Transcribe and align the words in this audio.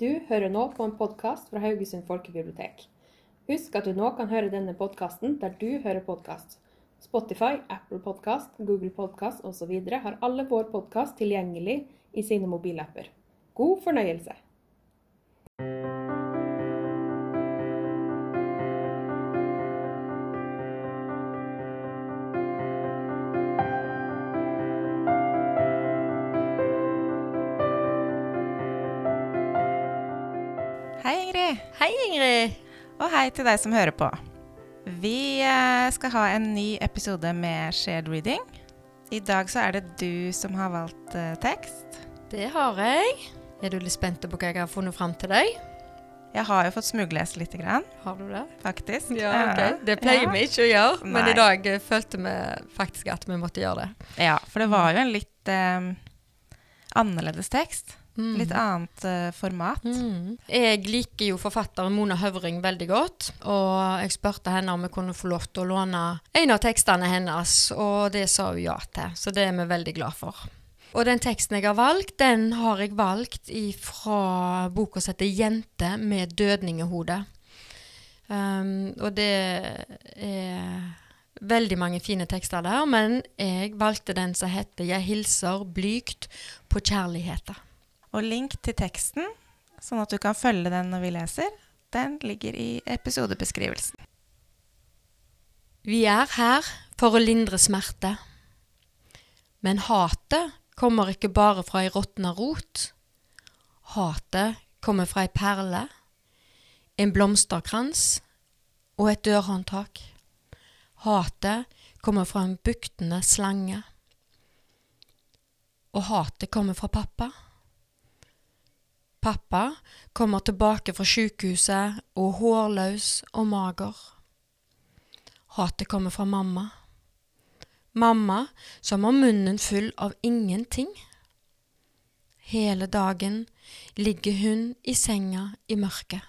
Du 0.00 0.14
hører 0.30 0.48
nå 0.48 0.62
på 0.72 0.84
en 0.86 0.94
podkast 0.96 1.50
fra 1.52 1.60
Haugesund 1.60 2.06
folkebibliotek. 2.08 2.86
Husk 3.50 3.74
at 3.76 3.84
du 3.84 3.92
nå 3.92 4.06
kan 4.16 4.30
høre 4.30 4.48
denne 4.48 4.72
podkasten 4.78 5.34
der 5.42 5.52
du 5.60 5.74
hører 5.84 6.00
podkast. 6.06 6.56
Spotify, 7.04 7.58
Apple 7.68 7.98
Podkast, 8.00 8.54
Google 8.56 8.88
Podkast 8.96 9.44
osv. 9.44 9.74
har 9.92 10.16
alle 10.24 10.46
vår 10.48 10.70
podkast 10.72 11.18
tilgjengelig 11.20 11.82
i 12.16 12.24
sine 12.24 12.48
mobilapper. 12.48 13.12
God 13.52 13.84
fornøyelse! 13.84 14.38
Hei, 31.04 31.14
Ingrid. 31.26 31.56
Hei, 31.80 31.90
Ingrid. 32.08 32.56
Og 33.00 33.08
hei 33.12 33.28
til 33.32 33.46
deg 33.48 33.60
som 33.62 33.72
hører 33.74 33.94
på. 33.96 34.08
Vi 35.00 35.40
eh, 35.44 35.86
skal 35.94 36.12
ha 36.14 36.24
en 36.36 36.50
ny 36.54 36.74
episode 36.84 37.30
med 37.36 37.74
shared 37.76 38.08
reading. 38.10 38.42
I 39.10 39.20
dag 39.24 39.48
så 39.50 39.62
er 39.64 39.78
det 39.78 39.84
du 40.00 40.30
som 40.36 40.54
har 40.58 40.70
valgt 40.72 41.16
eh, 41.18 41.32
tekst. 41.42 42.00
Det 42.30 42.50
har 42.52 42.78
jeg. 42.80 43.16
Er 43.64 43.72
du 43.74 43.78
litt 43.82 43.94
spent 43.96 44.22
på 44.24 44.36
hva 44.40 44.50
jeg 44.52 44.60
har 44.62 44.70
funnet 44.70 44.96
fram 44.96 45.14
til 45.20 45.32
deg? 45.32 45.50
Jeg 46.30 46.46
har 46.46 46.68
jo 46.68 46.70
fått 46.76 46.86
smuglest 46.86 47.34
lite 47.40 47.58
grann, 47.58 47.82
Har 48.04 48.14
du 48.20 48.28
det? 48.30 48.44
faktisk. 48.62 49.08
Ja, 49.18 49.32
okay. 49.50 49.72
Det 49.82 49.96
pleier 49.98 50.28
Ja. 50.28 50.30
vi 50.30 50.44
ikke 50.46 50.62
å 50.62 50.68
gjøre, 50.68 51.00
men 51.08 51.24
Nei. 51.24 51.30
i 51.32 51.38
dag 51.40 51.66
eh, 51.66 51.80
følte 51.82 52.20
vi 52.22 52.34
faktisk 52.76 53.10
at 53.10 53.26
vi 53.26 53.40
måtte 53.40 53.64
gjøre 53.64 53.88
det. 53.88 54.10
Ja, 54.28 54.36
for 54.46 54.62
det 54.62 54.68
var 54.70 54.92
jo 54.94 55.02
en 55.02 55.10
litt 55.16 55.50
eh, 55.50 55.90
annerledes 57.00 57.50
tekst. 57.50 57.96
Mm. 58.20 58.36
Litt 58.36 58.52
annet 58.52 59.04
uh, 59.08 59.30
format. 59.32 59.84
Mm. 59.84 60.36
Jeg 60.50 60.84
liker 60.86 61.30
jo 61.32 61.40
forfatteren 61.40 61.94
Mona 61.96 62.18
Høvring 62.20 62.60
veldig 62.64 62.88
godt, 62.90 63.30
og 63.48 64.02
jeg 64.02 64.14
spurte 64.14 64.52
henne 64.52 64.74
om 64.76 64.84
vi 64.84 64.92
kunne 64.92 65.16
få 65.16 65.32
lov 65.32 65.48
til 65.48 65.64
å 65.64 65.70
låne 65.72 66.04
en 66.36 66.54
av 66.54 66.60
tekstene 66.62 67.08
hennes, 67.08 67.58
og 67.76 68.12
det 68.14 68.26
sa 68.30 68.50
hun 68.52 68.62
ja 68.62 68.76
til, 68.92 69.14
så 69.16 69.32
det 69.34 69.48
er 69.48 69.56
vi 69.56 69.68
veldig 69.70 69.96
glad 69.96 70.16
for. 70.18 70.48
Og 70.90 71.06
den 71.06 71.22
teksten 71.22 71.56
jeg 71.56 71.68
har 71.68 71.78
valgt, 71.78 72.16
den 72.18 72.50
har 72.58 72.80
jeg 72.82 72.96
valgt 72.98 73.50
fra 73.78 74.68
boka 74.74 75.00
som 75.00 75.14
heter 75.14 75.30
'Jente 75.30 75.96
med 75.96 76.34
dødningehode'. 76.34 77.22
Um, 78.30 78.94
og 79.00 79.14
det 79.16 79.30
er 80.16 80.82
veldig 81.40 81.78
mange 81.78 82.00
fine 82.00 82.26
tekster 82.30 82.62
der, 82.62 82.84
men 82.86 83.22
jeg 83.38 83.72
valgte 83.78 84.14
den 84.14 84.34
som 84.34 84.50
heter 84.50 84.84
'Jeg 84.84 85.02
hilser 85.02 85.64
blygt 85.64 86.28
på 86.68 86.80
kjærligheta'. 86.80 87.69
Og 88.10 88.26
link 88.26 88.56
til 88.64 88.74
teksten, 88.74 89.26
sånn 89.80 90.02
at 90.02 90.10
du 90.10 90.18
kan 90.22 90.36
følge 90.36 90.72
den 90.72 90.90
når 90.92 91.04
vi 91.04 91.12
leser, 91.14 91.50
den 91.94 92.18
ligger 92.22 92.54
i 92.54 92.80
episodebeskrivelsen. 92.86 93.98
Vi 95.86 96.02
er 96.04 96.28
her 96.36 96.66
for 97.00 97.16
å 97.16 97.22
lindre 97.22 97.58
smerte. 97.58 98.14
Men 99.64 99.80
hatet 99.86 100.56
kommer 100.76 101.12
ikke 101.12 101.30
bare 101.32 101.64
fra 101.64 101.84
ei 101.84 101.92
råtna 101.92 102.34
rot. 102.36 102.90
Hatet 103.94 104.60
kommer 104.84 105.08
fra 105.08 105.24
ei 105.26 105.32
perle, 105.32 105.86
en 107.00 107.12
blomsterkrans 107.16 108.20
og 109.00 109.10
et 109.12 109.24
dørhåndtak. 109.24 110.02
Hatet 111.04 111.68
kommer 112.04 112.28
fra 112.28 112.44
en 112.44 112.58
buktende 112.64 113.22
slange. 113.24 113.80
Og 115.96 116.04
hatet 116.12 116.52
kommer 116.52 116.76
fra 116.76 116.92
pappa. 116.92 117.30
Pappa 119.20 119.74
kommer 120.12 120.40
tilbake 120.40 120.94
fra 120.96 121.04
sjukehuset 121.04 122.00
og 122.16 122.38
hårløs 122.38 123.08
og 123.36 123.50
mager. 123.50 123.98
Hatet 125.58 125.90
kommer 125.92 126.10
fra 126.14 126.24
mamma. 126.24 126.70
Mamma 127.92 128.46
som 128.80 129.04
har 129.04 129.12
munnen 129.12 129.58
full 129.60 129.92
av 129.98 130.14
ingenting. 130.22 130.88
Hele 132.38 132.86
dagen 132.86 133.46
ligger 133.96 134.40
hun 134.40 134.74
i 134.88 134.94
senga 134.94 135.50
i 135.68 135.76
mørket. 135.76 136.24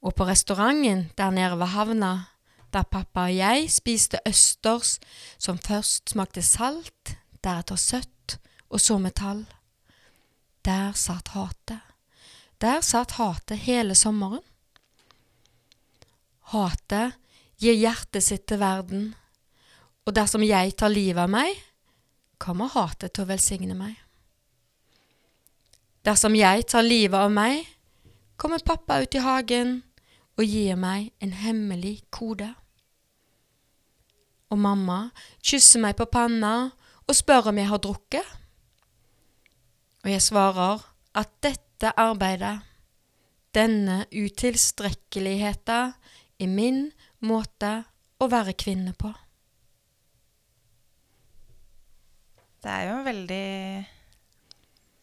Og 0.00 0.14
på 0.14 0.24
restauranten 0.30 1.08
der 1.18 1.30
nede 1.34 1.58
ved 1.58 1.74
havna, 1.74 2.12
der 2.72 2.86
pappa 2.86 3.26
og 3.26 3.36
jeg 3.36 3.70
spiste 3.70 4.22
østers 4.28 5.00
som 5.38 5.58
først 5.58 6.14
smakte 6.14 6.42
salt, 6.42 7.16
deretter 7.42 7.76
søtt 7.76 8.38
og 8.70 8.80
så 8.80 8.98
metall. 8.98 9.48
Der 10.66 10.92
satt 10.92 11.32
hatet. 11.34 11.80
Der 12.60 12.82
satt 12.82 13.16
hatet 13.16 13.64
hele 13.64 13.94
sommeren. 13.94 14.42
Hatet 16.52 17.16
gir 17.60 17.76
hjertet 17.76 18.24
sitt 18.24 18.46
til 18.50 18.60
verden, 18.60 19.10
og 20.04 20.14
dersom 20.16 20.42
jeg 20.42 20.74
tar 20.76 20.90
livet 20.92 21.22
av 21.22 21.30
meg, 21.30 21.52
kommer 22.40 22.72
hatet 22.72 23.12
til 23.14 23.24
å 23.24 23.30
velsigne 23.30 23.76
meg. 23.76 23.94
Dersom 26.04 26.34
jeg 26.34 26.64
tar 26.72 26.82
livet 26.86 27.20
av 27.20 27.30
meg, 27.32 27.66
kommer 28.40 28.64
pappa 28.64 29.02
ut 29.02 29.14
i 29.14 29.20
hagen 29.20 29.82
og 30.40 30.46
gir 30.48 30.78
meg 30.80 31.12
en 31.20 31.34
hemmelig 31.36 32.00
kode. 32.10 32.48
Og 34.50 34.58
mamma 34.58 35.10
kysser 35.44 35.84
meg 35.84 35.98
på 36.00 36.08
panna 36.10 36.70
og 37.04 37.16
spør 37.16 37.52
om 37.52 37.60
jeg 37.60 37.68
har 37.68 37.82
drukket. 37.84 38.39
Og 40.04 40.10
jeg 40.10 40.22
svarer 40.24 40.84
at 41.14 41.32
dette 41.44 41.92
arbeidet, 42.00 42.60
denne 43.54 44.04
utilstrekkeligheten, 44.14 45.92
er 46.40 46.48
min 46.48 46.86
måte 47.20 47.72
å 48.20 48.28
være 48.30 48.54
kvinne 48.56 48.94
på. 48.96 49.10
Det 52.60 52.70
er 52.70 52.86
jo 52.88 52.96
en 52.98 53.04
veldig 53.08 53.48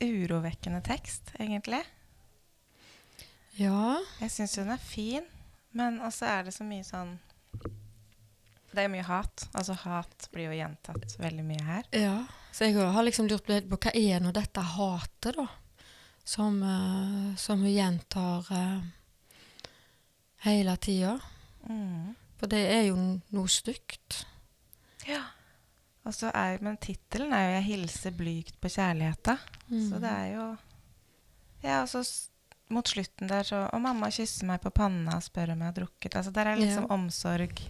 urovekkende 0.06 0.82
tekst, 0.86 1.34
egentlig. 1.40 1.84
Ja. 3.58 3.98
Jeg 4.22 4.34
syns 4.34 4.58
jo 4.58 4.66
den 4.66 4.76
er 4.76 4.82
fin, 4.82 5.26
men 5.78 6.02
også 6.06 6.26
er 6.30 6.46
det 6.46 6.54
så 6.54 6.66
mye 6.66 6.86
sånn 6.86 7.16
Det 8.72 8.84
er 8.84 8.92
mye 8.92 9.06
hat. 9.08 9.48
Altså 9.54 9.74
hat 9.86 10.28
blir 10.34 10.52
jo 10.52 10.58
gjentatt 10.58 11.16
veldig 11.20 11.46
mye 11.48 11.64
her. 11.64 11.88
Ja, 11.96 12.18
så 12.52 12.68
jeg 12.68 12.76
har 12.78 13.06
liksom 13.06 13.30
lurt 13.30 13.50
litt 13.50 13.70
på 13.70 13.80
hva 13.80 13.94
er 13.96 14.22
nå 14.24 14.34
dette 14.36 14.62
hatet, 14.62 15.38
da? 15.38 15.48
Som, 16.28 16.60
uh, 16.64 17.36
som 17.40 17.62
hun 17.64 17.72
gjentar 17.72 18.48
uh, 18.52 18.82
hele 20.44 20.76
tida. 20.84 21.20
Mm. 21.70 22.16
For 22.38 22.52
det 22.52 22.64
er 22.70 22.88
jo 22.90 22.98
noe 22.98 23.52
stygt. 23.52 24.26
Ja. 25.08 25.24
Og 26.08 26.16
så 26.16 26.32
er, 26.32 26.62
men 26.64 26.80
tittelen 26.80 27.34
er 27.36 27.44
jo 27.44 27.54
'Jeg 27.56 27.68
hilser 27.68 28.12
blygt 28.16 28.60
på 28.62 28.72
kjærligheta'. 28.72 29.38
Mm. 29.70 29.90
Så 29.90 30.00
det 30.00 30.12
er 30.12 30.28
jo 30.36 30.58
Ja, 31.64 31.82
og 31.82 31.90
så 31.90 32.04
mot 32.70 32.88
slutten 32.88 33.28
der 33.28 33.44
så 33.44 33.70
Og 33.74 33.82
mamma 33.82 34.10
kysser 34.12 34.46
meg 34.46 34.62
på 34.62 34.70
panna 34.70 35.16
og 35.16 35.24
spør 35.24 35.52
om 35.52 35.60
jeg 35.60 35.68
har 35.68 35.74
drukket. 35.74 36.16
Altså 36.16 36.32
der 36.32 36.46
er 36.46 36.56
liksom 36.56 36.84
Ja. 36.84 36.94
omsorg. 36.94 37.62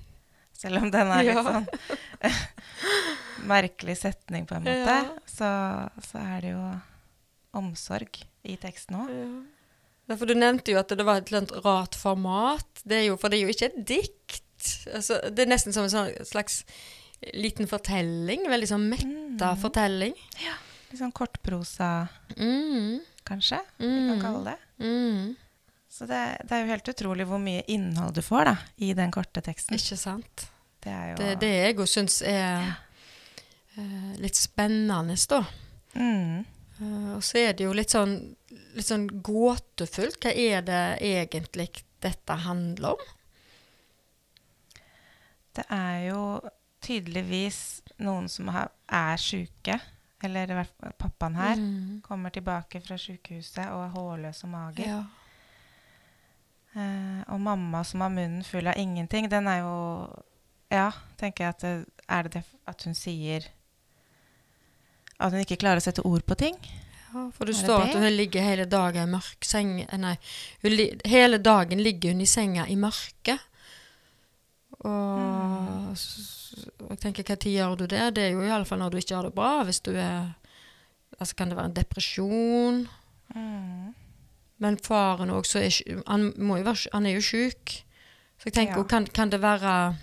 Selv 0.57 0.81
om 0.81 0.89
den 0.91 1.11
er 1.13 1.23
litt 1.23 1.35
Ja. 1.35 1.43
sånn 1.45 1.67
merkelig 3.47 3.97
setning, 4.01 4.47
på 4.49 4.55
en 4.57 4.63
måte, 4.65 4.95
Ja. 4.97 5.11
så, 5.29 5.49
så 6.01 6.17
er 6.23 6.41
det 6.41 6.51
jo 6.55 6.63
omsorg 7.57 8.23
i 8.47 8.57
teksten 8.57 8.97
òg. 9.03 9.11
Ja. 9.13 9.29
Ja, 10.07 10.15
For 10.15 10.25
du 10.29 10.33
nevnte 10.39 10.71
jo 10.71 10.79
at 10.79 10.87
det 10.95 11.03
var 11.05 11.17
et 11.19 11.27
eller 11.29 11.41
annet 11.43 11.65
rart 11.65 11.95
format. 11.99 12.81
Det 12.87 13.01
jo, 13.09 13.17
for 13.19 13.29
det 13.29 13.39
er 13.41 13.43
jo 13.49 13.53
ikke 13.53 13.67
et 13.73 13.81
dikt. 13.89 14.43
Altså, 14.95 15.17
det 15.29 15.43
er 15.43 15.51
nesten 15.51 15.73
som 15.75 15.83
en 15.83 15.91
sånn 15.91 16.13
slags 16.25 16.61
liten 17.35 17.67
fortelling. 17.67 18.45
Veldig 18.47 18.69
sånn 18.71 18.87
metta 18.89 19.51
Mm. 19.53 19.59
fortelling. 19.61 20.15
Litt 20.91 21.01
sånn 21.01 21.11
kortprosa, 21.11 22.07
Mm. 22.37 23.01
kanskje, 23.25 23.59
vi 23.77 23.85
kan 23.85 24.15
Mm. 24.17 24.21
kalle 24.21 24.43
det. 24.45 24.57
Mm. 24.79 25.35
Så 25.97 26.05
det, 26.05 26.19
det 26.45 26.53
er 26.53 26.61
jo 26.61 26.69
helt 26.69 26.89
utrolig 26.91 27.25
hvor 27.25 27.39
mye 27.41 27.63
innhold 27.73 28.13
du 28.13 28.21
får 28.21 28.45
da, 28.51 28.55
i 28.85 28.91
den 28.93 29.09
korte 29.15 29.41
teksten. 29.41 29.73
Ikke 29.79 29.97
sant? 29.97 30.43
Det 30.83 30.91
er 30.93 31.07
jo 31.09 31.15
Det 31.17 31.31
det 31.41 31.49
jeg 31.55 31.77
òg 31.81 31.89
syns 31.89 32.19
er 32.21 32.67
eh, 33.77 34.11
litt 34.21 34.37
spennende, 34.37 35.15
da. 35.31 35.39
Mm. 35.97 36.45
Uh, 36.77 37.15
og 37.15 37.23
så 37.25 37.39
er 37.41 37.55
det 37.57 37.65
jo 37.65 37.73
litt 37.73 37.89
sånn, 37.95 38.13
litt 38.77 38.85
sånn 38.85 39.07
gåtefullt. 39.25 40.19
Hva 40.21 40.35
er 40.37 40.61
det 40.67 40.83
egentlig 41.01 41.71
dette 42.05 42.37
handler 42.45 42.93
om? 42.93 43.05
Det 45.57 45.65
er 45.73 46.03
jo 46.11 46.21
tydeligvis 46.85 47.81
noen 48.05 48.29
som 48.29 48.51
har, 48.53 48.69
er 48.93 49.17
syke, 49.17 49.79
eller 50.21 50.53
i 50.53 50.57
hvert 50.59 50.75
fall 50.77 50.93
pappaen 51.01 51.35
her, 51.41 51.55
Mm. 51.57 52.01
kommer 52.05 52.29
tilbake 52.29 52.81
fra 52.85 52.97
sykehuset 53.01 53.65
og 53.73 53.81
er 53.87 53.95
hårløs 53.97 54.43
og 54.45 54.49
mager. 54.53 54.85
Ja. 54.85 55.03
Eh, 56.77 57.21
og 57.33 57.39
mamma 57.41 57.79
som 57.87 58.01
har 58.05 58.11
munnen 58.13 58.43
full 58.45 58.67
av 58.69 58.77
ingenting, 58.77 59.29
den 59.31 59.47
er 59.49 59.63
jo 59.63 59.75
Ja, 60.69 60.91
tenker 61.17 61.45
jeg 61.45 61.49
at 61.55 61.61
det, 61.63 61.71
er 62.11 62.23
det 62.27 62.33
det 62.37 62.43
at 62.67 62.83
hun 62.85 62.93
sier 62.93 63.45
At 65.19 65.31
hun 65.33 65.41
ikke 65.41 65.57
klarer 65.57 65.79
å 65.81 65.85
sette 65.87 66.03
ord 66.05 66.25
på 66.27 66.35
ting? 66.37 66.57
Ja, 67.13 67.29
for 67.33 67.47
det 67.47 67.55
Er 67.55 67.57
det 67.57 67.63
står 67.63 67.81
det? 67.85 67.89
at 67.95 68.01
hun 68.03 68.13
ligger 68.17 68.43
hele 68.45 68.65
dagen 68.69 69.07
i 69.07 69.11
mørk 69.15 69.47
seng 69.47 69.71
eh, 69.87 69.97
Nei, 69.97 70.15
li, 70.67 70.89
hele 71.07 71.39
dagen 71.41 71.81
ligger 71.81 72.13
hun 72.13 72.21
i 72.21 72.29
senga 72.29 72.67
i 72.69 72.75
mørket. 72.77 73.39
Og 74.85 75.93
s- 75.97 76.67
og 76.83 76.89
jeg 76.93 76.99
tenker, 76.99 77.23
tid 77.35 77.55
gjør 77.57 77.77
du 77.79 77.85
det? 77.87 78.13
Det 78.15 78.23
er 78.27 78.31
jo 78.35 78.43
i 78.45 78.51
alle 78.53 78.65
fall 78.65 78.79
når 78.79 78.91
du 78.93 78.97
ikke 78.99 79.15
har 79.15 79.23
det 79.27 79.33
bra. 79.35 79.63
Hvis 79.63 79.79
du 79.81 79.91
er 79.95 80.35
Altså, 81.19 81.33
kan 81.35 81.49
det 81.49 81.55
være 81.57 81.65
en 81.71 81.73
depresjon? 81.73 82.87
Mm. 83.33 83.93
Men 84.59 84.77
faren 84.81 85.29
også 85.29 85.59
er 85.61 86.01
Han, 86.07 86.31
være, 86.37 86.89
han 86.93 87.05
er 87.05 87.17
jo 87.17 87.21
sjuk. 87.21 87.75
Så 88.37 88.49
jeg 88.49 88.53
tenker, 88.53 88.77
Ja. 88.77 88.83
kan, 88.83 89.05
kan 89.05 89.29
det 89.29 89.41
være 89.41 89.97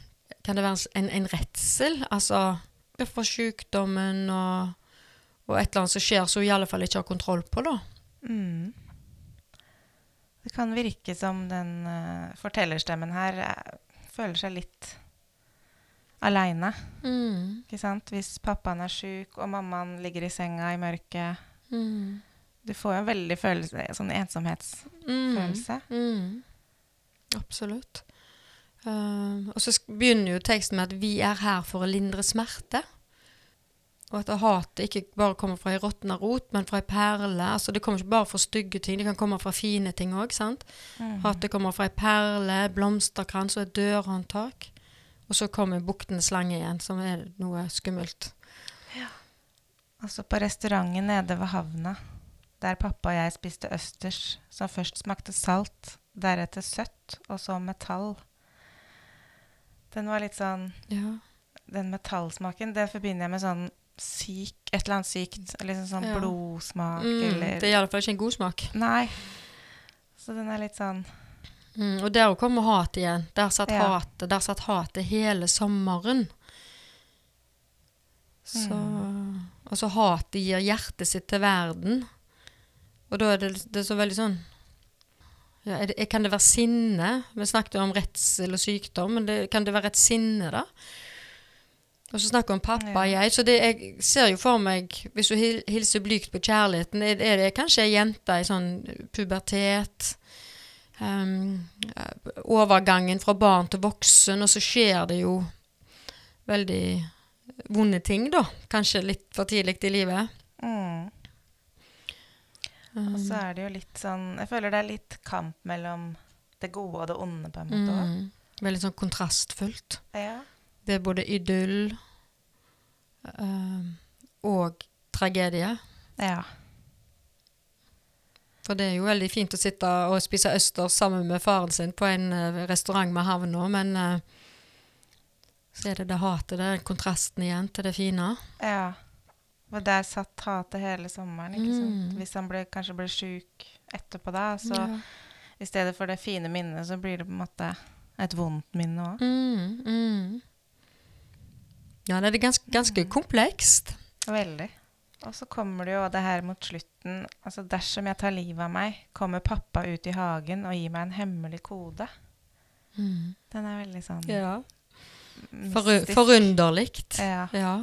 Kan 0.44 0.56
det 0.56 0.64
være 0.64 0.88
en, 0.94 1.08
en 1.08 1.26
redsel? 1.32 2.04
Altså 2.10 2.56
for 3.10 3.26
sykdommen 3.26 4.30
og, 4.30 4.74
og 5.48 5.56
et 5.58 5.68
eller 5.68 5.80
annet 5.80 5.90
som 5.90 6.00
skjer 6.00 6.26
som 6.30 6.42
hun 6.42 6.46
i 6.46 6.52
alle 6.54 6.66
fall 6.66 6.82
ikke 6.82 7.00
har 7.00 7.08
kontroll 7.08 7.42
på, 7.42 7.62
da. 7.66 7.78
Mm. 8.28 8.72
Det 10.44 10.52
kan 10.54 10.74
virke 10.76 11.14
som 11.16 11.48
den 11.48 11.86
uh, 11.88 12.34
fortellerstemmen 12.38 13.10
her 13.10 13.40
uh, 13.40 13.78
føler 14.14 14.38
seg 14.38 14.54
litt 14.60 14.92
aleine. 16.24 16.70
Mm. 17.02 17.64
Ikke 17.64 17.80
sant? 17.80 18.12
Hvis 18.14 18.36
pappaen 18.44 18.84
er 18.84 18.92
sjuk 18.92 19.38
og 19.40 19.50
mammaen 19.50 19.96
ligger 20.04 20.28
i 20.28 20.32
senga 20.32 20.70
i 20.74 20.80
mørket. 20.80 21.40
Mm. 21.72 22.20
Du 22.64 22.72
får 22.74 22.94
jo 22.94 23.02
en 23.02 23.06
veldig 23.10 23.36
følelse, 23.38 23.86
sånn 23.98 24.12
ensomhetsfølelse. 24.14 25.78
Mm. 25.90 26.00
Mm. 26.00 27.38
Absolutt. 27.38 28.04
Uh, 28.84 29.48
og 29.52 29.60
så 29.64 29.72
begynner 29.88 30.34
jo 30.34 30.44
teksten 30.44 30.76
med 30.76 30.92
at 30.92 31.00
'vi 31.00 31.20
er 31.20 31.40
her 31.40 31.62
for 31.62 31.84
å 31.84 31.88
lindre 31.88 32.22
smerte'. 32.22 32.82
Og 34.12 34.20
at 34.20 34.38
hatet 34.38 34.84
ikke 34.84 35.16
bare 35.16 35.34
kommer 35.34 35.56
fra 35.56 35.72
ei 35.72 35.78
råtna 35.82 36.14
rot, 36.20 36.52
men 36.52 36.66
fra 36.68 36.78
ei 36.78 36.86
perle. 36.86 37.42
Altså 37.42 37.72
Det 37.72 37.82
kommer 37.82 37.98
ikke 37.98 38.10
bare 38.10 38.26
fra 38.26 38.38
stygge 38.38 38.78
ting, 38.78 38.98
det 38.98 39.06
kan 39.06 39.16
komme 39.16 39.38
fra 39.38 39.50
fine 39.50 39.92
ting 39.92 40.12
òg. 40.14 40.30
Mm. 41.00 41.20
Hatet 41.24 41.50
kommer 41.50 41.72
fra 41.72 41.88
ei 41.88 41.94
perle, 41.96 42.68
blomsterkrans 42.68 43.56
og 43.56 43.62
et 43.62 43.74
dørhåndtak. 43.76 44.70
Og 45.28 45.34
så 45.34 45.46
kommer 45.46 45.80
buktende 45.80 46.22
slange 46.22 46.58
igjen, 46.58 46.80
som 46.80 47.00
er 47.00 47.26
noe 47.38 47.66
skummelt. 47.68 48.32
Ja. 48.94 49.08
Altså 50.02 50.22
på 50.22 50.36
restauranten 50.36 51.06
nede 51.06 51.38
ved 51.40 51.46
havna, 51.46 51.96
der 52.64 52.78
pappa 52.80 53.10
og 53.12 53.18
jeg 53.18 53.32
spiste 53.36 53.68
østers, 53.74 54.20
som 54.50 54.70
først 54.72 55.02
smakte 55.04 55.32
salt, 55.36 55.98
deretter 56.16 56.64
søtt, 56.64 57.18
og 57.28 57.36
så 57.42 57.58
metall. 57.60 58.14
Den 59.94 60.08
var 60.10 60.22
litt 60.24 60.34
sånn 60.38 60.70
Ja. 60.90 61.18
Den 61.70 61.90
metallsmaken, 61.92 62.72
det 62.76 62.88
forbinder 62.92 63.24
jeg 63.28 63.30
med 63.34 63.40
sånn 63.44 63.64
syk 63.96 64.54
Et 64.72 64.82
eller 64.88 64.96
annet 64.96 65.06
sykt. 65.06 65.52
Liksom 65.62 65.86
sånn 65.86 66.04
Ja. 66.08 66.16
blodsmak 66.18 67.04
Mm, 67.04 67.22
eller 67.28 67.60
det 67.60 67.68
er 67.68 67.72
i 67.72 67.74
alle 67.78 67.86
fall 67.92 68.00
ikke 68.02 68.10
en 68.16 68.16
god 68.24 68.32
smak. 68.34 68.64
Nei. 68.74 69.08
Så 70.18 70.34
den 70.34 70.48
er 70.50 70.58
litt 70.58 70.74
sånn 70.76 71.04
Mm, 71.76 72.04
og 72.04 72.12
der 72.12 72.34
kommer 72.38 72.62
hat 72.62 72.92
igjen. 72.96 73.26
Der 73.34 73.48
satt 73.50 73.68
Ja. 73.70 73.98
hatet 73.98 74.28
Der 74.28 74.38
satt 74.40 74.60
hatet 74.60 75.04
hele 75.04 75.46
sommeren. 75.48 76.28
Så 78.44 78.68
Mm. 78.70 79.40
Altså, 79.70 79.88
hatet 79.88 80.40
gir 80.44 80.60
hjertet 80.60 81.06
sitt 81.06 81.26
til 81.28 81.40
verden. 81.40 82.04
Og 83.14 83.20
da 83.22 83.30
er 83.34 83.40
det, 83.44 83.54
det 83.70 83.84
er 83.84 83.86
så 83.86 83.96
veldig 83.98 84.18
sånn 84.18 84.36
ja, 85.64 85.78
det, 85.86 85.96
Kan 86.10 86.26
det 86.26 86.32
være 86.34 86.44
sinne? 86.44 87.10
Vi 87.38 87.46
snakket 87.46 87.78
jo 87.78 87.84
om 87.86 87.94
redsel 87.94 88.56
og 88.56 88.60
sykdom, 88.60 89.18
men 89.18 89.28
det, 89.28 89.36
kan 89.52 89.64
det 89.64 89.74
være 89.76 89.92
et 89.92 90.00
sinne, 90.00 90.50
da? 90.52 90.64
Og 92.10 92.20
så 92.20 92.28
snakker 92.28 92.52
vi 92.52 92.58
om 92.58 92.62
pappa 92.62 92.92
og 93.00 93.10
jeg, 93.10 93.30
så 93.34 93.42
det, 93.46 93.54
jeg 93.58 93.94
ser 94.06 94.28
jo 94.30 94.36
for 94.38 94.60
meg 94.62 94.92
Hvis 95.16 95.32
du 95.32 95.34
hilser 95.34 96.02
blygt 96.04 96.30
på 96.30 96.42
kjærligheten, 96.46 97.02
er 97.02 97.40
det 97.40 97.54
kanskje 97.56 97.86
ei 97.86 97.94
jente 97.96 98.36
i 98.38 98.46
sånn 98.46 98.68
pubertet? 99.14 100.12
Um, 101.00 101.64
overgangen 102.44 103.18
fra 103.18 103.34
barn 103.34 103.66
til 103.66 103.82
voksen, 103.82 104.44
og 104.46 104.50
så 104.52 104.62
skjer 104.62 105.08
det 105.10 105.16
jo 105.24 105.40
veldig 106.46 106.84
vonde 107.74 107.98
ting, 108.06 108.28
da. 108.30 108.44
Kanskje 108.70 109.02
litt 109.02 109.26
for 109.34 109.50
tidlig 109.50 109.80
i 109.82 109.90
livet. 109.96 110.30
mm. 110.62 111.13
Og 112.94 113.18
så 113.18 113.40
er 113.40 113.56
det 113.56 113.64
jo 113.64 113.70
litt 113.74 113.98
sånn 113.98 114.36
Jeg 114.38 114.46
føler 114.50 114.70
det 114.70 114.78
er 114.78 114.86
litt 114.86 115.16
kamp 115.26 115.56
mellom 115.66 116.12
det 116.62 116.70
gode 116.72 117.00
og 117.02 117.08
det 117.10 117.16
onde, 117.18 117.50
på 117.52 117.62
en 117.64 117.72
måte. 117.72 117.94
Mm. 118.08 118.64
Veldig 118.64 118.82
sånn 118.84 118.96
kontrastfullt. 118.96 119.98
Ja. 120.16 120.38
Det 120.86 120.96
er 120.96 121.02
både 121.04 121.24
idyll 121.26 121.94
øh, 123.34 123.88
og 124.46 124.86
tragedie. 125.14 125.74
ja. 126.22 126.42
For 128.64 128.78
det 128.78 128.86
er 128.86 128.94
jo 128.96 129.04
veldig 129.04 129.26
fint 129.28 129.52
å 129.52 129.60
sitte 129.60 129.88
og 130.08 130.22
spise 130.24 130.54
østers 130.56 130.94
sammen 130.96 131.26
med 131.28 131.42
faren 131.44 131.72
sin 131.74 131.90
på 131.92 132.06
en 132.08 132.30
eh, 132.32 132.62
restaurant 132.64 133.12
med 133.12 133.26
havna, 133.28 133.66
men 133.68 133.90
eh, 134.00 134.38
så 135.74 135.90
er 135.90 136.00
det 136.00 136.06
det 136.08 136.20
hatet, 136.22 136.62
er 136.62 136.80
kontrasten 136.86 137.44
igjen 137.44 137.68
til 137.74 137.84
det 137.84 137.92
fine. 137.98 138.30
Ja. 138.62 138.94
Og 139.74 139.82
der 139.82 140.04
satt 140.06 140.46
hatet 140.46 140.82
hele 140.82 141.10
sommeren, 141.10 141.56
ikke 141.58 141.72
sant. 141.74 142.00
Mm. 142.12 142.16
Hvis 142.20 142.34
han 142.38 142.48
ble, 142.50 142.64
kanskje 142.70 142.94
ble 142.98 143.08
sjuk 143.10 143.66
etterpå 143.94 144.32
da, 144.34 144.46
så 144.60 144.76
ja. 144.78 145.00
i 145.58 145.66
stedet 145.68 145.96
for 145.96 146.10
det 146.10 146.20
fine 146.22 146.50
minnet, 146.52 146.86
så 146.86 146.98
blir 147.00 147.20
det 147.20 147.26
på 147.28 147.34
en 147.34 147.42
måte 147.42 147.72
et 148.22 148.36
vondt 148.38 148.78
minne 148.78 149.08
òg. 149.08 149.24
Mm, 149.24 149.66
mm. 149.82 150.40
Ja, 152.10 152.20
det 152.20 152.30
er 152.30 152.42
ganske, 152.42 152.70
ganske 152.70 153.06
komplekst. 153.10 153.94
Veldig. 154.28 154.68
Og 155.24 155.32
så 155.34 155.46
kommer 155.48 155.88
det 155.88 155.94
jo 155.94 156.04
det 156.12 156.20
her 156.20 156.44
mot 156.44 156.68
slutten. 156.68 157.24
Altså 157.42 157.64
dersom 157.68 158.10
jeg 158.10 158.18
tar 158.20 158.34
livet 158.34 158.60
av 158.66 158.72
meg, 158.72 158.98
kommer 159.16 159.44
pappa 159.44 159.86
ut 159.88 160.06
i 160.06 160.14
hagen 160.14 160.66
og 160.68 160.76
gir 160.76 160.92
meg 160.92 161.08
en 161.08 161.16
hemmelig 161.16 161.62
kode. 161.64 162.06
Mm. 162.98 163.34
Den 163.50 163.68
er 163.70 163.80
veldig 163.82 164.04
sånn 164.04 164.24
Ja. 164.30 164.54
Forunderlig. 166.14 166.90
Ja. 167.18 167.48
Ja. 167.52 167.74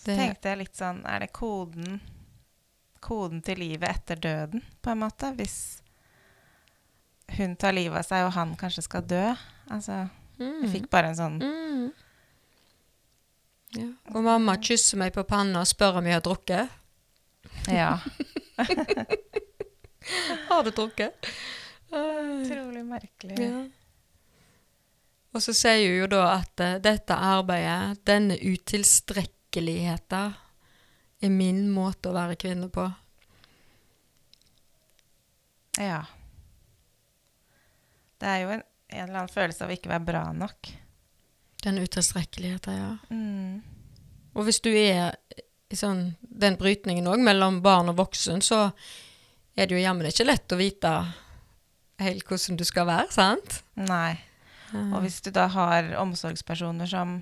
Så 0.00 0.14
tenkte 0.16 0.48
jeg 0.48 0.58
litt 0.62 0.78
sånn 0.78 1.02
Er 1.04 1.20
det 1.20 1.32
koden 1.36 2.00
Koden 3.04 3.42
til 3.44 3.58
livet 3.60 3.88
etter 3.88 4.16
døden, 4.20 4.62
på 4.80 4.90
en 4.92 5.00
måte? 5.02 5.30
Hvis 5.36 5.82
hun 7.36 7.54
tar 7.56 7.72
livet 7.76 8.00
av 8.00 8.04
seg, 8.08 8.26
og 8.26 8.34
han 8.36 8.56
kanskje 8.60 8.82
skal 8.88 9.06
dø? 9.08 9.26
Altså 9.70 10.06
Mm. 10.40 10.62
Jeg 10.64 10.70
fikk 10.72 10.86
bare 10.90 11.10
en 11.10 11.16
sånn 11.18 11.34
Mm. 11.42 11.90
Ja. 13.76 13.88
Og 14.14 14.22
mamma 14.24 14.56
kysser 14.56 14.96
meg 14.98 15.12
på 15.12 15.22
panna 15.28 15.60
og 15.60 15.68
spør 15.68 15.98
om 16.00 16.06
jeg 16.08 16.16
har 16.16 16.24
drukket. 16.24 16.70
Ja. 17.68 17.90
Har 20.48 20.64
du 20.64 20.70
drukket? 20.74 21.28
Utrolig 21.92 22.82
merkelig. 22.86 23.36
Ja. 23.38 23.60
Og 25.34 25.44
så 25.44 25.54
sier 25.54 25.84
hun 25.86 26.00
jo 26.00 26.08
da 26.10 26.24
at 26.40 26.60
eh, 26.64 26.78
dette 26.82 27.14
arbeidet, 27.14 28.00
denne 28.08 28.34
utilstrekkeligheten, 29.50 30.34
er 31.20 31.30
min 31.30 31.70
måte 31.70 32.08
å 32.08 32.14
være 32.14 32.36
kvinne 32.36 32.70
på. 32.70 32.90
Ja. 35.78 36.04
Det 38.18 38.26
er 38.26 38.40
jo 38.42 38.50
en, 38.54 38.62
en 38.88 39.04
eller 39.04 39.18
annen 39.18 39.32
følelse 39.32 39.64
av 39.64 39.70
å 39.70 39.74
ikke 39.74 39.90
være 39.90 40.04
bra 40.06 40.32
nok. 40.32 40.70
Den 41.62 41.78
utilstrekkeligheten, 41.78 42.74
ja. 42.74 42.96
Mm. 43.10 43.60
Og 44.34 44.44
hvis 44.46 44.60
du 44.60 44.70
er 44.70 45.18
i 45.70 45.76
sånn, 45.76 46.16
den 46.20 46.56
brytningen 46.56 47.06
òg, 47.06 47.20
mellom 47.20 47.60
barn 47.62 47.90
og 47.90 47.98
voksen, 47.98 48.40
så 48.40 48.70
er 49.54 49.66
det 49.66 49.76
jo 49.76 49.82
jammen 49.82 50.08
ikke 50.08 50.26
lett 50.26 50.52
å 50.52 50.58
vite 50.58 50.94
helt 52.00 52.24
hvordan 52.24 52.56
du 52.56 52.64
skal 52.64 52.88
være, 52.88 53.10
sant? 53.12 53.60
Nei. 53.76 54.16
Og 54.70 55.02
hvis 55.02 55.20
du 55.20 55.30
da 55.34 55.48
har 55.50 55.92
omsorgspersoner 55.98 56.88
som 56.88 57.18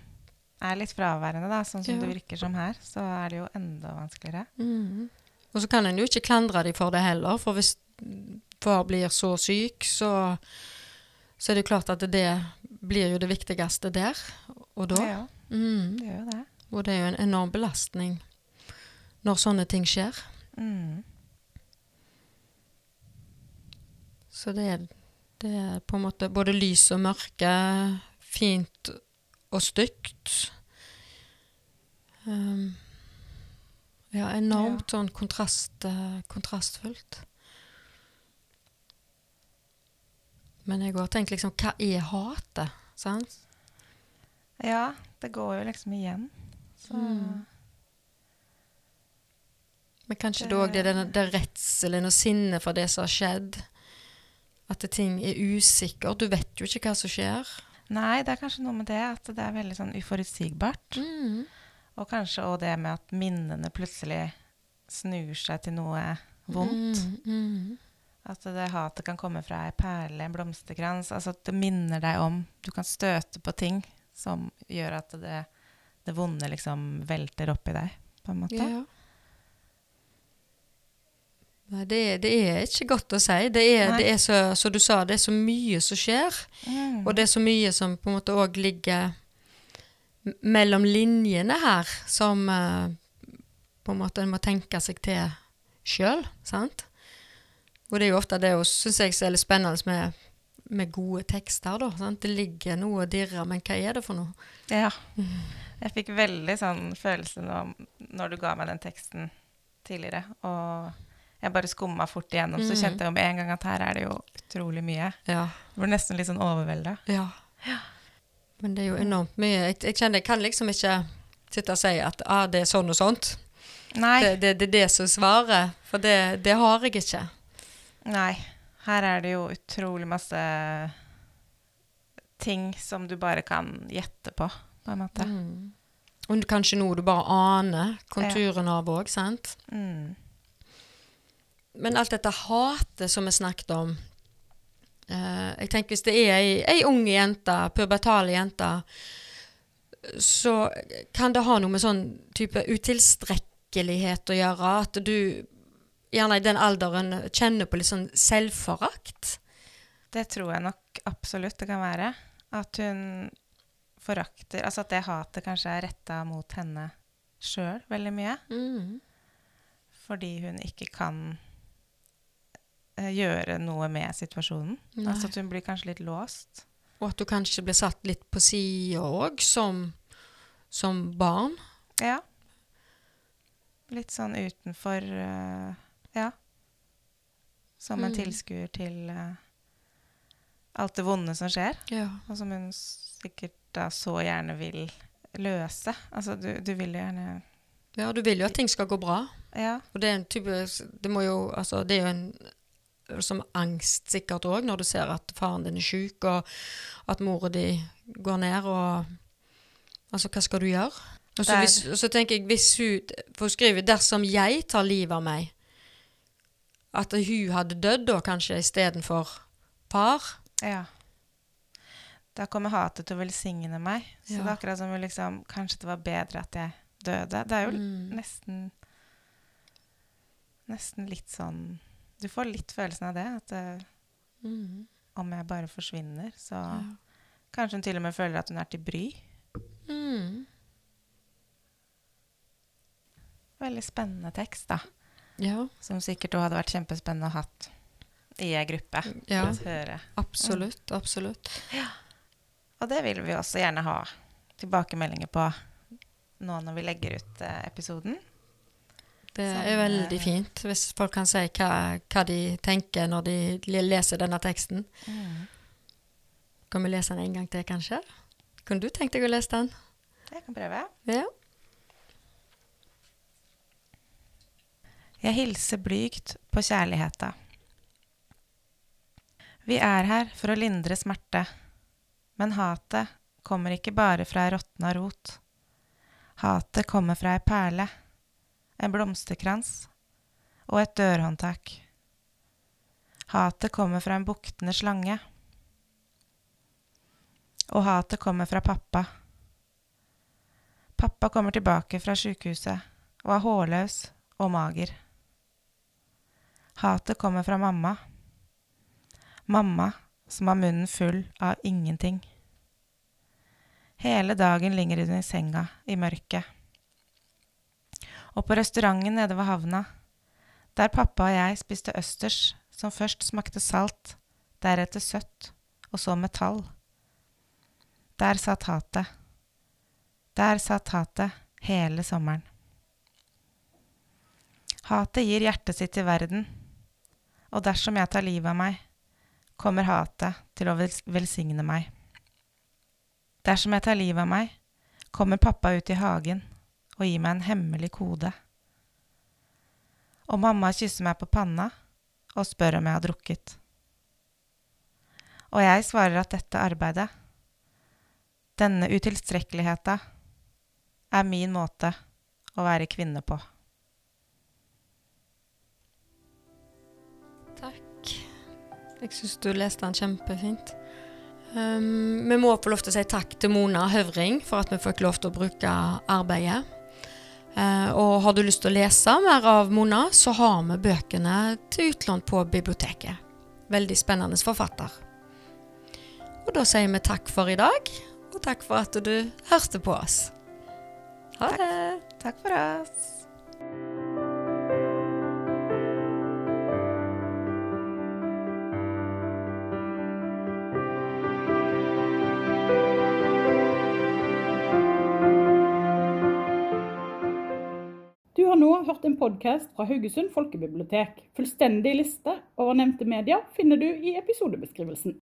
er 0.61 0.79
litt 0.79 0.93
fraværende, 0.97 1.49
da, 1.51 1.63
sånn 1.67 1.85
som 1.85 1.95
Ja. 1.95 2.01
det 2.01 2.15
virker 2.17 2.39
som 2.39 2.55
her, 2.55 2.75
så 2.83 3.01
er 3.01 3.29
det 3.31 3.39
jo 3.39 3.49
enda 3.55 3.95
vanskeligere. 3.95 4.47
Mm. 4.59 5.09
Og 5.55 5.63
så 5.63 5.69
kan 5.69 5.87
en 5.87 5.99
jo 5.99 6.05
ikke 6.05 6.27
klandre 6.27 6.63
dem 6.63 6.75
for 6.75 6.91
det 6.91 7.03
heller, 7.03 7.39
for 7.39 7.55
hvis 7.55 7.77
far 8.61 8.85
blir 8.85 9.09
så 9.09 9.37
syk, 9.39 9.85
så, 9.85 10.39
så 11.39 11.53
er 11.53 11.61
det 11.61 11.67
klart 11.67 11.91
at 11.91 12.01
det 12.01 12.45
blir 12.81 13.13
jo 13.13 13.19
det 13.19 13.29
viktigste 13.31 13.91
der 13.91 14.19
og 14.77 14.89
da. 14.89 15.03
Ja, 15.03 15.27
mm. 15.51 15.97
det 15.99 16.07
gjør 16.07 16.19
jo 16.19 16.31
det. 16.31 16.45
Og 16.71 16.85
det 16.85 16.95
er 16.95 17.01
jo 17.01 17.13
en 17.13 17.23
enorm 17.29 17.51
belastning 17.51 18.19
når 19.27 19.41
sånne 19.41 19.65
ting 19.65 19.87
skjer. 19.89 20.15
Mm. 20.59 21.03
Så 24.31 24.53
det 24.55 24.67
er, 24.71 24.87
det 25.43 25.51
er 25.51 25.81
på 25.81 25.97
en 25.99 26.05
måte 26.07 26.29
både 26.31 26.55
lys 26.55 26.91
og 26.95 27.01
mørke, 27.09 27.55
fint 28.19 28.93
og 29.51 29.63
stygt. 29.65 30.53
Um, 32.27 32.77
ja, 34.13 34.31
enormt 34.37 34.93
sånn 34.93 35.11
kontrast, 35.13 35.85
eh, 35.85 36.21
kontrastfullt. 36.33 37.23
Men 40.69 40.85
jeg 40.85 40.97
har 40.97 41.09
tenkt 41.13 41.33
liksom, 41.33 41.55
hva 41.57 41.75
er 41.81 42.05
hatet? 42.11 42.75
Sant? 42.99 43.39
Ja, 44.65 44.93
det 45.23 45.31
går 45.33 45.61
jo 45.61 45.69
liksom 45.69 45.95
igjen. 45.97 46.29
Så 46.77 46.95
Mm. 46.95 47.47
Men 50.09 50.17
kanskje 50.17 50.49
det 50.49 50.57
òg 50.57 50.73
det, 50.73 50.85
den 50.85 51.13
det 51.13 51.35
redselen 51.35 52.09
og 52.09 52.13
sinnet 52.13 52.63
for 52.63 52.73
det 52.73 52.87
som 52.91 53.03
har 53.03 53.13
skjedd. 53.13 53.63
At 54.73 54.85
ting 54.91 55.19
er 55.25 55.37
usikkert. 55.37 56.21
Du 56.21 56.29
vet 56.29 56.49
jo 56.57 56.65
ikke 56.65 56.81
hva 56.89 56.95
som 56.97 57.13
skjer. 57.13 57.45
Nei, 57.95 58.21
det 58.25 58.35
er 58.35 58.41
kanskje 58.41 58.65
noe 58.67 58.77
med 58.77 58.89
det 58.91 59.01
at 59.01 59.31
det 59.33 59.45
er 59.45 59.55
veldig 59.57 59.77
sånn 59.79 59.95
uforutsigbart. 59.97 60.99
Mm. 61.01 61.45
Og 61.99 62.09
kanskje 62.11 62.45
òg 62.47 62.61
det 62.63 62.75
med 62.79 62.99
at 62.99 63.15
minnene 63.17 63.71
plutselig 63.75 64.27
snur 64.89 65.35
seg 65.37 65.63
til 65.65 65.77
noe 65.79 66.03
vondt. 66.49 67.01
Mm, 67.25 67.39
mm. 67.39 67.77
At 68.29 68.45
det 68.45 68.69
hatet 68.75 69.07
kan 69.07 69.17
komme 69.21 69.41
fra 69.45 69.65
ei 69.67 69.73
perle, 69.77 70.21
en 70.25 70.35
blomsterkrans. 70.35 71.13
Altså 71.17 71.33
at 71.33 71.41
det 71.49 71.57
minner 71.57 72.03
deg 72.03 72.21
om 72.21 72.43
Du 72.61 72.71
kan 72.75 72.85
støte 72.85 73.41
på 73.41 73.55
ting 73.57 73.81
som 74.17 74.49
gjør 74.69 74.99
at 74.99 75.17
det, 75.23 75.43
det 76.05 76.15
vonde 76.17 76.49
liksom 76.51 77.05
velter 77.09 77.53
opp 77.55 77.71
i 77.71 77.77
deg, 77.77 77.99
på 78.25 78.35
en 78.35 78.41
måte. 78.43 78.59
Ja. 78.59 78.83
Nei, 81.69 81.85
det, 81.85 82.03
det 82.25 82.31
er 82.49 82.63
ikke 82.65 82.87
godt 82.95 83.13
å 83.13 83.21
si. 83.21 83.37
Det 83.53 83.63
er, 83.75 83.91
det 83.99 84.07
er 84.09 84.21
så, 84.23 84.37
som 84.57 84.73
du 84.73 84.79
sa, 84.81 85.03
det 85.05 85.19
er 85.19 85.21
så 85.21 85.35
mye 85.35 85.81
som 85.85 85.99
skjer. 86.01 86.37
Mm. 86.65 87.03
Og 87.03 87.11
det 87.17 87.27
er 87.27 87.33
så 87.35 87.43
mye 87.45 87.73
som 87.77 87.99
på 88.01 88.09
en 88.09 88.17
måte 88.17 88.37
òg 88.37 88.57
ligger 88.57 89.11
mellom 90.41 90.85
linjene 90.85 91.57
her, 91.61 91.91
som 92.09 92.49
eh, 92.53 92.89
på 93.85 93.93
en 93.93 94.01
måte 94.01 94.25
en 94.25 94.33
må 94.33 94.41
tenke 94.41 94.81
seg 94.85 95.01
til 95.05 95.29
sjøl? 95.89 96.25
Og 97.89 97.95
det 97.97 98.07
er 98.07 98.11
jo 98.11 98.19
ofte 98.19 98.41
det 98.41 98.53
syns 98.69 99.01
jeg 99.01 99.17
er 99.25 99.33
litt 99.33 99.45
spennende 99.45 99.89
med, 99.89 100.17
med 100.69 100.93
gode 100.93 101.25
tekster, 101.29 101.79
da. 101.81 101.91
Sant? 102.01 102.21
Det 102.25 102.33
ligger 102.33 102.81
noe 102.81 103.05
og 103.05 103.13
dirrer, 103.13 103.45
men 103.49 103.63
hva 103.65 103.77
er 103.77 103.97
det 103.97 104.05
for 104.05 104.19
noe? 104.19 104.49
Ja. 104.73 104.91
Jeg 105.79 105.95
fikk 105.95 106.13
veldig 106.17 106.57
sånn 106.61 106.89
følelse 106.99 107.45
nå 107.45 107.61
når 108.19 108.33
du 108.33 108.41
ga 108.41 108.55
meg 108.59 108.73
den 108.73 108.81
teksten 108.83 109.29
tidligere. 109.87 110.25
Og 110.45 111.08
jeg 111.43 111.53
bare 111.55 111.69
skumma 111.71 112.07
fort 112.11 112.33
igjennom, 112.35 112.61
så 112.61 112.73
Mhm. 112.75 112.81
kjente 112.83 112.99
jeg 113.05 113.07
jo 113.07 113.11
med 113.15 113.25
en 113.31 113.37
gang 113.37 113.51
at 113.51 113.63
her 113.63 113.83
er 113.83 113.95
det 113.95 114.03
jo 114.03 114.17
utrolig 114.39 114.83
mye. 114.85 115.13
Ja. 115.27 115.45
Jeg 115.77 115.77
ble 115.83 115.87
nesten 115.93 116.17
litt 116.17 116.27
sånn 116.27 116.41
overvelda. 116.43 116.97
Ja. 117.07 117.29
ja. 117.67 117.79
Men 118.61 118.75
det 118.75 118.83
er 118.85 118.89
jo 118.89 118.97
enormt 118.97 119.37
mye. 119.39 119.61
Jeg, 119.69 119.79
jeg 119.83 119.95
kjenner 119.95 120.19
jeg 120.19 120.25
kan 120.25 120.41
liksom 120.43 120.69
ikke 120.69 121.05
sitte 121.51 121.71
og 121.73 121.79
si 121.79 121.99
at 122.03 122.23
ah, 122.27 122.47
det 122.47 122.61
er 122.63 122.65
sånn 122.67 122.89
og 122.91 122.97
sånt. 122.99 123.37
Nei. 123.95 124.21
Det, 124.23 124.41
det, 124.41 124.59
det 124.59 124.69
er 124.69 124.73
det 124.83 124.91
som 124.91 125.07
svarer, 125.07 125.71
for 125.85 125.99
det, 125.99 126.43
det 126.43 126.57
har 126.59 126.81
jeg 126.85 126.97
ikke. 127.01 127.23
Nei. 128.07 128.33
Her 128.85 129.03
er 129.05 129.21
det 129.21 129.31
jo 129.33 129.49
utrolig 129.53 130.07
masse 130.09 130.43
ting 132.39 132.75
som 132.79 133.07
du 133.09 133.17
bare 133.17 133.43
kan 133.43 133.87
gjette 133.91 134.33
på, 134.37 134.49
på 134.85 134.91
en 134.91 134.99
måte. 134.99 135.25
Mm. 135.27 135.73
Og 136.29 136.45
kanskje 136.49 136.77
noe 136.79 136.97
du 136.99 137.03
bare 137.03 137.25
aner 137.33 137.97
konturen 138.13 138.69
av 138.69 138.89
òg, 138.93 139.09
sant? 139.09 139.55
Mm. 139.73 140.15
Men 141.79 141.97
alt 141.97 142.11
dette 142.11 142.33
hatet 142.35 143.11
som 143.11 143.29
vi 143.29 143.33
snakket 143.33 143.71
om 143.71 143.93
eh, 145.09 145.51
Jeg 145.61 145.71
tenker 145.71 145.95
Hvis 145.95 146.07
det 146.09 146.15
er 146.19 146.33
ei, 146.35 146.49
ei 146.67 146.83
ung 146.89 147.05
jente, 147.07 147.55
pubertale 147.77 148.35
jente, 148.35 148.71
så 150.19 150.71
kan 151.15 151.35
det 151.35 151.43
ha 151.47 151.59
noe 151.59 151.71
med 151.75 151.83
sånn 151.83 152.03
type 152.39 152.63
utilstrekkelighet 152.71 154.31
å 154.31 154.37
gjøre. 154.37 154.71
At 154.87 155.01
du 155.05 155.17
gjerne 156.15 156.39
i 156.39 156.45
den 156.45 156.57
alderen 156.57 157.11
kjenner 157.35 157.69
på 157.69 157.81
litt 157.81 157.91
sånn 157.91 158.07
selvforakt. 158.15 159.35
Det 160.15 160.25
tror 160.33 160.55
jeg 160.55 160.65
nok 160.65 161.03
absolutt 161.11 161.59
det 161.61 161.69
kan 161.69 161.83
være. 161.83 162.13
At 162.57 162.81
hun 162.81 163.29
forakter 164.01 164.63
Altså 164.65 164.87
at 164.87 164.93
det 164.95 165.03
hatet 165.05 165.45
kanskje 165.45 165.75
er 165.75 165.85
retta 165.85 166.23
mot 166.25 166.55
henne 166.57 166.87
sjøl 167.39 167.83
veldig 167.91 168.15
mye. 168.15 168.39
Mm. 168.49 168.97
Fordi 170.07 170.33
hun 170.47 170.63
ikke 170.65 170.89
kan 170.95 171.21
gjøre 173.15 173.59
noe 173.63 173.89
med 173.93 174.15
situasjonen. 174.17 174.79
Nei. 174.99 175.07
Altså 175.13 175.29
at 175.31 175.37
hun 175.41 175.49
blir 175.51 175.65
kanskje 175.67 175.93
litt 175.93 176.01
låst. 176.05 176.65
Og 177.01 177.11
at 177.13 177.19
du 177.21 177.25
kanskje 177.31 177.63
blir 177.63 177.77
satt 177.79 178.01
litt 178.09 178.25
på 178.35 178.41
sida 178.43 179.03
òg, 179.07 179.41
som, 179.45 179.85
som 180.71 181.05
barn. 181.19 181.55
Ja. 182.03 182.19
Litt 183.95 184.11
sånn 184.13 184.35
utenfor 184.37 185.05
uh, 185.07 185.75
Ja. 186.17 186.31
Som 187.79 188.03
en 188.03 188.11
Mm. 188.11 188.17
tilskuer 188.19 188.67
til 188.75 189.07
uh, 189.11 189.37
alt 190.75 190.95
det 190.99 191.05
vonde 191.07 191.35
som 191.39 191.49
skjer. 191.49 191.77
Ja. 191.95 192.09
Og 192.29 192.37
som 192.37 192.51
hun 192.51 192.73
sikkert 192.75 193.55
da 193.73 193.87
så 193.95 194.17
gjerne 194.25 194.57
vil 194.59 194.89
løse. 195.39 195.95
Altså, 196.11 196.35
du, 196.35 196.51
du 196.61 196.73
vil 196.75 196.95
jo 196.97 196.99
gjerne 197.05 197.43
ja, 197.99 198.13
du 198.15 198.21
vil 198.23 198.39
jo 198.39 198.47
at 198.47 198.55
ting 198.55 198.69
skal 198.71 198.87
gå 198.87 198.99
bra. 199.01 199.21
Ja. 199.57 199.79
Og 199.95 200.01
det 200.03 200.09
er 200.11 200.19
en 200.19 200.25
type 200.31 200.55
Det 201.03 201.11
må 201.11 201.23
jo 201.25 201.49
Altså, 201.57 201.81
det 201.89 201.97
er 201.97 202.03
jo 202.05 202.11
en 202.13 202.21
som 203.21 203.43
angst 203.55 204.11
sikkert 204.11 204.45
òg, 204.45 204.65
når 204.65 204.77
du 204.77 204.85
ser 204.85 205.09
at 205.11 205.33
faren 205.35 205.65
din 205.65 205.77
er 205.77 205.81
sjuk, 205.85 206.25
og 206.25 206.45
at 207.09 207.21
mora 207.25 207.49
di 207.49 207.81
går 208.23 208.37
ned, 208.39 208.65
og 208.65 209.07
Altså, 210.13 210.29
hva 210.33 210.41
skal 210.41 210.61
du 210.61 210.67
gjøre? 210.67 210.91
Og 211.39 211.45
så, 211.45 211.57
hvis, 211.61 211.75
og 211.93 211.99
så 212.01 212.09
tenker 212.09 212.37
jeg, 212.39 212.47
hvis 212.49 212.77
hun 212.79 213.01
får 213.37 213.49
skrive 213.49 213.83
'dersom 213.83 214.25
jeg 214.25 214.63
tar 214.69 214.83
livet 214.83 215.13
av 215.13 215.23
meg', 215.23 215.51
at 216.95 217.13
hun 217.13 217.51
hadde 217.53 217.75
dødd 217.81 218.07
da, 218.07 218.21
kanskje, 218.21 218.57
istedenfor 218.59 219.29
par. 219.89 220.41
ja. 220.63 220.85
Da 222.37 222.47
kommer 222.47 222.71
hatet 222.71 223.07
til 223.07 223.17
å 223.17 223.21
velsigne 223.21 223.79
meg. 223.79 224.03
Så 224.27 224.33
Ja. 224.33 224.37
det 224.39 224.47
er 224.47 224.57
akkurat 224.57 224.79
som 224.79 224.91
om 224.91 225.01
liksom, 225.01 225.45
kanskje 225.45 225.79
det 225.79 225.87
var 225.87 225.97
bedre 225.97 226.39
at 226.41 226.53
jeg 226.55 226.71
døde. 227.05 227.45
Det 227.45 227.53
er 227.53 227.65
jo 227.65 227.71
Mm. 227.71 228.11
nesten 228.17 228.71
Nesten 230.69 231.07
litt 231.09 231.29
sånn 231.31 231.79
Du 232.21 232.29
får 232.29 232.49
litt 232.51 232.73
følelsen 232.75 233.09
av 233.11 233.15
det. 233.19 233.27
At 233.43 233.53
eh, 233.53 233.87
Mm. 234.45 234.87
om 235.19 235.33
jeg 235.35 235.47
bare 235.51 235.67
forsvinner, 235.69 236.33
så 236.39 236.55
Ja. 236.55 236.97
Kanskje 237.53 237.75
hun 237.79 237.83
til 237.83 237.97
og 237.97 238.03
med 238.03 238.15
føler 238.15 238.39
at 238.39 238.49
hun 238.53 238.59
er 238.59 238.65
til 238.71 238.79
bry. 238.85 239.07
Mm. 239.89 240.47
Veldig 243.59 243.83
spennende 243.83 244.31
tekst, 244.37 244.69
da. 244.71 244.79
ja. 245.43 245.67
Som 245.81 246.01
sikkert 246.05 246.35
også 246.37 246.45
hadde 246.47 246.59
vært 246.61 246.73
kjempespennende 246.77 247.27
å 247.31 247.35
hatt 247.35 247.69
i 248.39 248.53
ei 248.55 248.65
gruppe. 248.69 249.03
Ja. 249.27 249.49
Å 249.51 249.55
høre. 249.65 249.97
Absolutt. 250.21 250.93
Absolutt. 250.95 251.51
Og 252.81 252.89
det 252.93 253.01
vil 253.03 253.23
vi 253.27 253.35
også 253.35 253.59
gjerne 253.59 253.83
ha 253.83 253.97
tilbakemeldinger 254.59 255.27
på 255.35 255.49
nå 256.47 256.61
når 256.63 256.75
vi 256.77 256.83
legger 256.87 257.17
ut 257.19 257.41
eh, 257.43 257.65
episoden. 257.67 258.15
Det 259.39 259.47
er 259.47 259.77
veldig 259.79 260.19
fint 260.19 260.61
hvis 260.67 260.89
folk 260.99 261.13
kan 261.15 261.29
si 261.29 261.45
hva, 261.55 261.71
hva 262.11 262.23
de 262.27 262.57
tenker 262.65 263.07
når 263.07 263.27
de 263.29 263.37
leser 263.87 264.19
denne 264.19 264.41
teksten. 264.43 264.83
Kan 266.69 266.83
vi 266.83 266.91
lese 266.91 267.15
den 267.15 267.29
en 267.29 267.37
gang 267.37 267.47
til, 267.51 267.63
kanskje? 267.69 268.01
Kunne 268.67 268.83
du 268.83 268.91
tenkt 268.91 269.15
deg 269.15 269.25
å 269.25 269.31
lese 269.31 269.53
den? 269.55 269.71
Jeg 270.33 270.43
kan 270.45 270.57
prøve. 270.57 270.81
Ja. 271.09 271.23
Jeg 275.23 275.35
hilser 275.39 275.81
blygt 275.83 276.35
på 276.51 276.63
kjærligheta. 276.63 277.31
Vi 279.71 279.79
er 279.79 280.07
her 280.09 280.29
for 280.35 280.51
å 280.51 280.59
lindre 280.59 280.97
smerte, 280.97 281.45
men 282.41 282.55
hatet 282.59 283.15
kommer 283.47 283.75
ikke 283.77 283.95
bare 283.95 284.27
fra 284.29 284.47
ei 284.47 284.53
råtna 284.55 284.93
rot. 284.99 285.39
Hatet 286.43 286.87
kommer 286.91 287.19
fra 287.19 287.35
ei 287.37 287.43
perle, 287.45 287.89
en 288.79 288.93
blomsterkrans 288.95 289.89
og 290.69 290.81
et 290.83 290.95
dørhåndtak. 290.97 291.73
Hatet 293.29 293.73
kommer 293.73 294.01
fra 294.01 294.17
en 294.17 294.25
buktende 294.25 294.73
slange. 294.73 295.19
Og 297.77 297.85
hatet 297.85 298.21
kommer 298.21 298.47
fra 298.49 298.63
pappa. 298.65 299.05
Pappa 300.97 301.29
kommer 301.29 301.53
tilbake 301.53 302.01
fra 302.01 302.15
sjukehuset 302.17 302.87
og 303.25 303.35
er 303.35 303.45
hårløs 303.45 303.99
og 304.39 304.51
mager. 304.55 304.95
Hatet 306.81 307.19
kommer 307.19 307.43
fra 307.43 307.59
mamma. 307.59 307.97
Mamma 309.47 309.93
som 310.29 310.49
har 310.49 310.55
munnen 310.55 310.87
full 310.87 311.25
av 311.41 311.57
ingenting. 311.65 312.21
Hele 313.97 314.35
dagen 314.35 314.77
ligger 314.77 315.05
hun 315.07 315.19
i 315.19 315.23
senga 315.23 315.67
i 315.85 315.97
mørket. 315.97 316.58
Og 318.37 318.47
på 318.47 318.57
restauranten 318.59 319.15
nede 319.15 319.37
ved 319.37 319.49
havna, 319.49 319.85
der 320.77 320.89
pappa 320.89 321.27
og 321.27 321.35
jeg 321.35 321.59
spiste 321.59 321.93
østers 321.99 322.57
som 322.71 322.93
først 322.95 323.25
smakte 323.27 323.61
salt, 323.61 324.15
deretter 324.63 325.03
søtt 325.03 325.53
og 325.93 325.99
så 325.99 326.15
metall. 326.15 326.63
Der 328.19 328.39
satt 328.39 328.69
hatet. 328.69 329.07
Der 330.37 330.59
satt 330.63 330.93
hatet 330.95 331.35
hele 331.63 332.05
sommeren. 332.07 332.45
Hatet 334.89 335.27
gir 335.27 335.43
hjertet 335.45 335.77
sitt 335.77 335.93
til 335.93 336.07
verden, 336.07 336.47
og 337.53 337.65
dersom 337.67 337.99
jeg 337.99 338.09
tar 338.13 338.25
livet 338.25 338.53
av 338.53 338.57
meg, 338.57 338.79
kommer 339.59 339.85
hatet 339.85 340.39
til 340.55 340.71
å 340.71 340.77
velsigne 340.79 341.65
meg. 341.67 341.91
Dersom 343.45 343.75
jeg 343.75 343.85
tar 343.85 343.99
livet 343.99 344.23
av 344.23 344.31
meg, 344.31 344.55
kommer 345.11 345.43
pappa 345.43 345.75
ut 345.75 345.91
i 345.91 345.99
hagen 345.99 346.45
og 346.99 347.07
gir 347.07 347.23
meg 347.23 347.37
en 347.37 347.47
hemmelig 347.47 347.93
kode. 347.95 348.33
Og 350.29 350.41
mamma 350.43 350.73
kysser 350.75 351.07
meg 351.07 351.19
på 351.21 351.31
panna 351.31 351.71
og 352.35 352.47
spør 352.47 352.79
om 352.79 352.89
jeg 352.89 352.99
har 352.99 353.05
drukket. 353.07 353.55
Og 355.57 355.65
jeg 355.65 355.87
svarer 355.87 356.21
at 356.21 356.35
dette 356.35 356.61
arbeidet, 356.61 357.09
denne 358.59 358.91
utilstrekkeligheta, 358.93 359.97
er 361.09 361.25
min 361.25 361.55
måte 361.55 361.95
å 362.59 362.67
være 362.67 362.89
kvinne 362.91 363.23
på. 363.25 363.39
Takk. 367.59 368.13
Jeg 368.99 369.15
syns 369.15 369.39
du 369.41 369.53
leste 369.55 369.87
den 369.87 369.97
kjempefint. 369.97 370.75
Um, 371.57 372.29
vi 372.29 372.37
må 372.37 372.53
få 372.61 372.75
lov 372.75 372.83
til 372.85 372.93
å 372.93 372.99
si 372.99 373.07
takk 373.09 373.39
til 373.41 373.55
Mona 373.55 373.87
Høvring 373.89 374.43
for 374.45 374.61
at 374.61 374.75
vi 374.75 374.83
fikk 374.83 375.01
lov 375.07 375.17
til 375.17 375.31
å 375.31 375.39
bruke 375.39 375.71
arbeidet. 376.11 376.67
Uh, 377.57 377.91
og 377.97 378.21
har 378.23 378.37
du 378.37 378.43
lyst 378.45 378.63
til 378.63 378.71
å 378.71 378.77
lese 378.77 379.15
mer 379.25 379.47
av 379.49 379.73
Mona, 379.75 380.07
så 380.15 380.35
har 380.37 380.63
vi 380.69 380.79
bøkene 380.89 381.37
til 381.73 381.93
utlån 381.95 382.23
på 382.29 382.45
biblioteket. 382.53 383.25
Veldig 383.73 383.99
spennende 383.99 384.39
forfatter. 384.41 384.93
Og 386.47 386.55
da 386.57 386.65
sier 386.69 386.89
vi 386.89 387.03
takk 387.05 387.29
for 387.33 387.51
i 387.51 387.59
dag, 387.59 387.93
og 388.33 388.41
takk 388.45 388.65
for 388.65 388.81
at 388.81 389.01
du 389.05 389.15
hørte 389.51 389.83
på 389.83 389.97
oss. 389.97 390.29
Ha 391.39 391.53
det. 391.61 391.73
Takk 392.23 392.41
for 392.43 392.55
oss. 392.57 393.18
Podkast 409.19 409.71
fra 409.75 409.87
Haugesund 409.89 410.31
folkebibliotek. 410.35 411.17
Fullstendig 411.37 411.95
liste 411.99 412.35
over 412.61 412.77
nevnte 412.79 413.07
medier 413.09 413.41
finner 413.57 413.81
du 413.81 413.87
i 413.89 414.13
episodebeskrivelsen. 414.21 415.17